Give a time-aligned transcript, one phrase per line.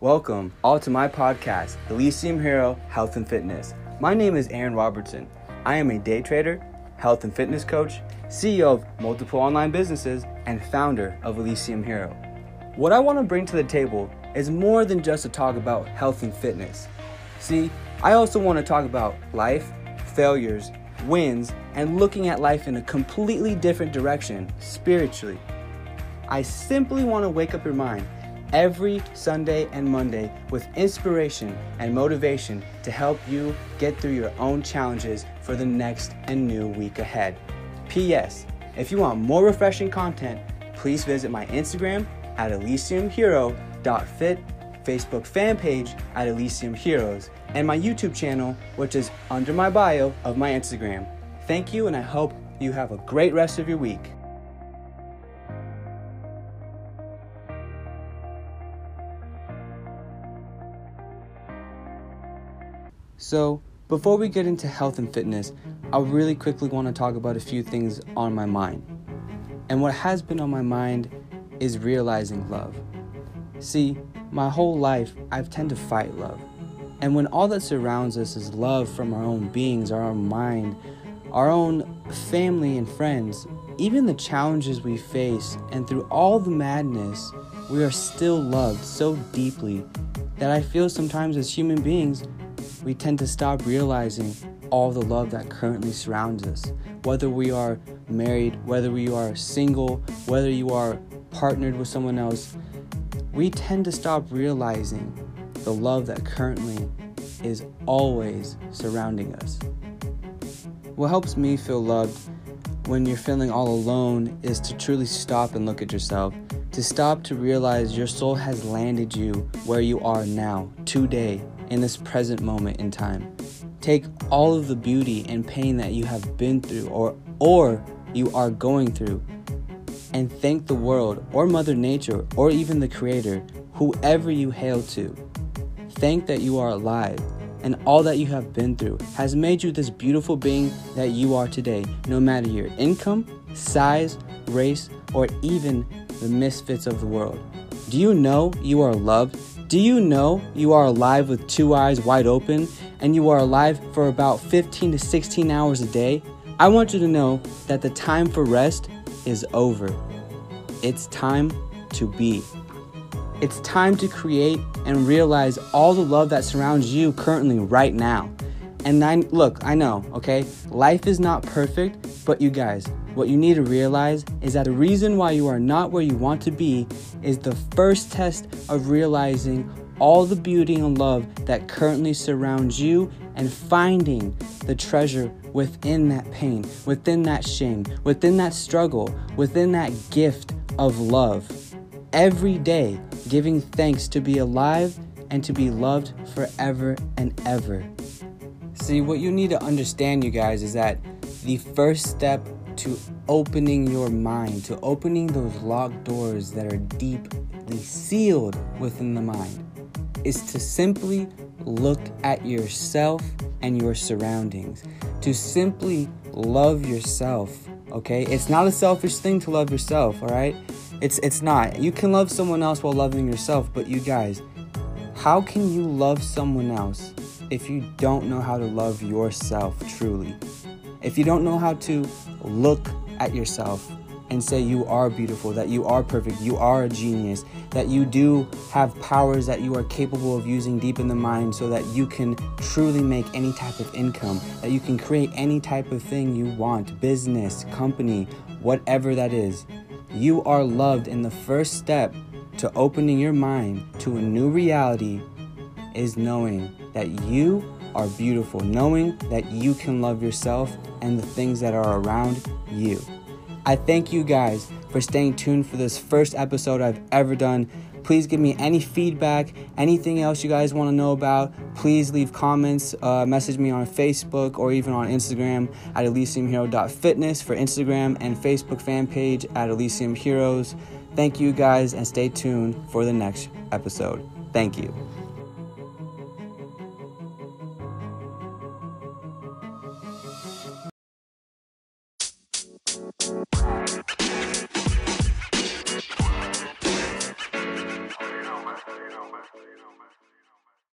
[0.00, 3.72] Welcome all to my podcast, Elysium Hero Health and Fitness.
[3.98, 5.26] My name is Aaron Robertson.
[5.64, 6.62] I am a day trader,
[6.98, 12.10] health and fitness coach, CEO of multiple online businesses, and founder of Elysium Hero.
[12.74, 15.88] What I want to bring to the table is more than just to talk about
[15.88, 16.88] health and fitness.
[17.40, 17.70] See,
[18.02, 19.72] I also want to talk about life,
[20.08, 20.72] failures,
[21.06, 25.38] wins, and looking at life in a completely different direction spiritually.
[26.28, 28.06] I simply want to wake up your mind
[28.56, 34.62] every Sunday and Monday with inspiration and motivation to help you get through your own
[34.62, 37.36] challenges for the next and new week ahead.
[37.90, 38.46] P.S.
[38.74, 40.40] If you want more refreshing content,
[40.74, 42.06] please visit my Instagram
[42.38, 44.38] at elysiumhero.fit,
[44.84, 50.14] Facebook fan page at Elysium Heroes, and my YouTube channel, which is under my bio
[50.24, 51.06] of my Instagram.
[51.46, 54.00] Thank you, and I hope you have a great rest of your week.
[63.18, 65.52] So, before we get into health and fitness,
[65.90, 68.84] I really quickly want to talk about a few things on my mind.
[69.70, 71.10] And what has been on my mind
[71.58, 72.76] is realizing love.
[73.58, 73.96] See,
[74.30, 76.38] my whole life I've tend to fight love.
[77.00, 80.76] And when all that surrounds us is love from our own beings, our own mind,
[81.32, 83.46] our own family and friends,
[83.78, 87.32] even the challenges we face, and through all the madness,
[87.70, 89.86] we are still loved so deeply
[90.38, 92.24] that I feel sometimes as human beings,
[92.86, 94.32] we tend to stop realizing
[94.70, 96.72] all the love that currently surrounds us.
[97.02, 100.94] Whether we are married, whether we are single, whether you are
[101.32, 102.56] partnered with someone else,
[103.32, 105.12] we tend to stop realizing
[105.64, 106.88] the love that currently
[107.42, 109.58] is always surrounding us.
[110.94, 112.16] What helps me feel loved
[112.86, 116.34] when you're feeling all alone is to truly stop and look at yourself,
[116.72, 119.32] to stop to realize your soul has landed you
[119.64, 123.36] where you are now, today, in this present moment in time.
[123.80, 128.32] Take all of the beauty and pain that you have been through or or you
[128.34, 129.22] are going through
[130.12, 135.14] and thank the world or mother nature or even the creator, whoever you hail to.
[135.90, 137.20] Thank that you are alive
[137.62, 141.34] and all that you have been through has made you this beautiful being that you
[141.34, 145.84] are today, no matter your income, size, race, or even
[146.20, 147.38] the misfits of the world.
[147.88, 149.36] Do you know you are loved
[149.68, 152.68] do you know you are alive with two eyes wide open
[153.00, 156.22] and you are alive for about 15 to 16 hours a day?
[156.60, 158.88] I want you to know that the time for rest
[159.24, 159.92] is over.
[160.84, 161.50] It's time
[161.94, 162.44] to be.
[163.40, 168.30] It's time to create and realize all the love that surrounds you currently right now.
[168.84, 170.46] And I look, I know, okay?
[170.68, 174.70] Life is not perfect, but you guys, what you need to realize is that the
[174.70, 176.86] reason why you are not where you want to be
[177.22, 179.68] is the first test of realizing
[179.98, 186.30] all the beauty and love that currently surrounds you and finding the treasure within that
[186.30, 191.50] pain, within that shame, within that struggle, within that gift of love.
[192.12, 193.00] Every day,
[193.30, 194.94] giving thanks to be alive
[195.30, 197.82] and to be loved forever and ever.
[198.74, 200.98] See, what you need to understand, you guys, is that
[201.44, 202.46] the first step
[202.78, 202.98] to
[203.28, 209.64] opening your mind, to opening those locked doors that are deeply sealed within the mind,
[210.24, 211.28] is to simply
[211.64, 213.22] look at yourself
[213.62, 214.84] and your surroundings,
[215.20, 217.68] to simply love yourself.
[217.92, 220.22] Okay, it's not a selfish thing to love yourself.
[220.22, 220.54] All right,
[221.00, 221.78] it's it's not.
[221.78, 224.42] You can love someone else while loving yourself, but you guys,
[225.14, 227.12] how can you love someone else
[227.50, 230.34] if you don't know how to love yourself truly?
[231.06, 232.04] If you don't know how to
[232.42, 232.90] look
[233.20, 233.88] at yourself
[234.28, 238.04] and say you are beautiful, that you are perfect, you are a genius, that you
[238.04, 241.84] do have powers that you are capable of using deep in the mind so that
[241.94, 246.02] you can truly make any type of income, that you can create any type of
[246.02, 248.24] thing you want business, company,
[248.60, 249.64] whatever that is.
[250.12, 252.12] You are loved, and the first step
[252.58, 255.20] to opening your mind to a new reality
[255.94, 261.60] is knowing that you are beautiful, knowing that you can love yourself and the things
[261.60, 263.00] that are around you.
[263.64, 267.68] I thank you guys for staying tuned for this first episode I've ever done.
[268.04, 271.52] Please give me any feedback, anything else you guys want to know about.
[271.74, 277.56] Please leave comments, uh, message me on Facebook or even on Instagram at elysiumhero.fitness for
[277.56, 280.76] Instagram and Facebook fan page at Elysium Heroes.
[281.16, 284.24] Thank you guys and stay tuned for the next episode.
[284.52, 284.94] Thank you.
[292.96, 293.04] You
[299.78, 300.25] know, man.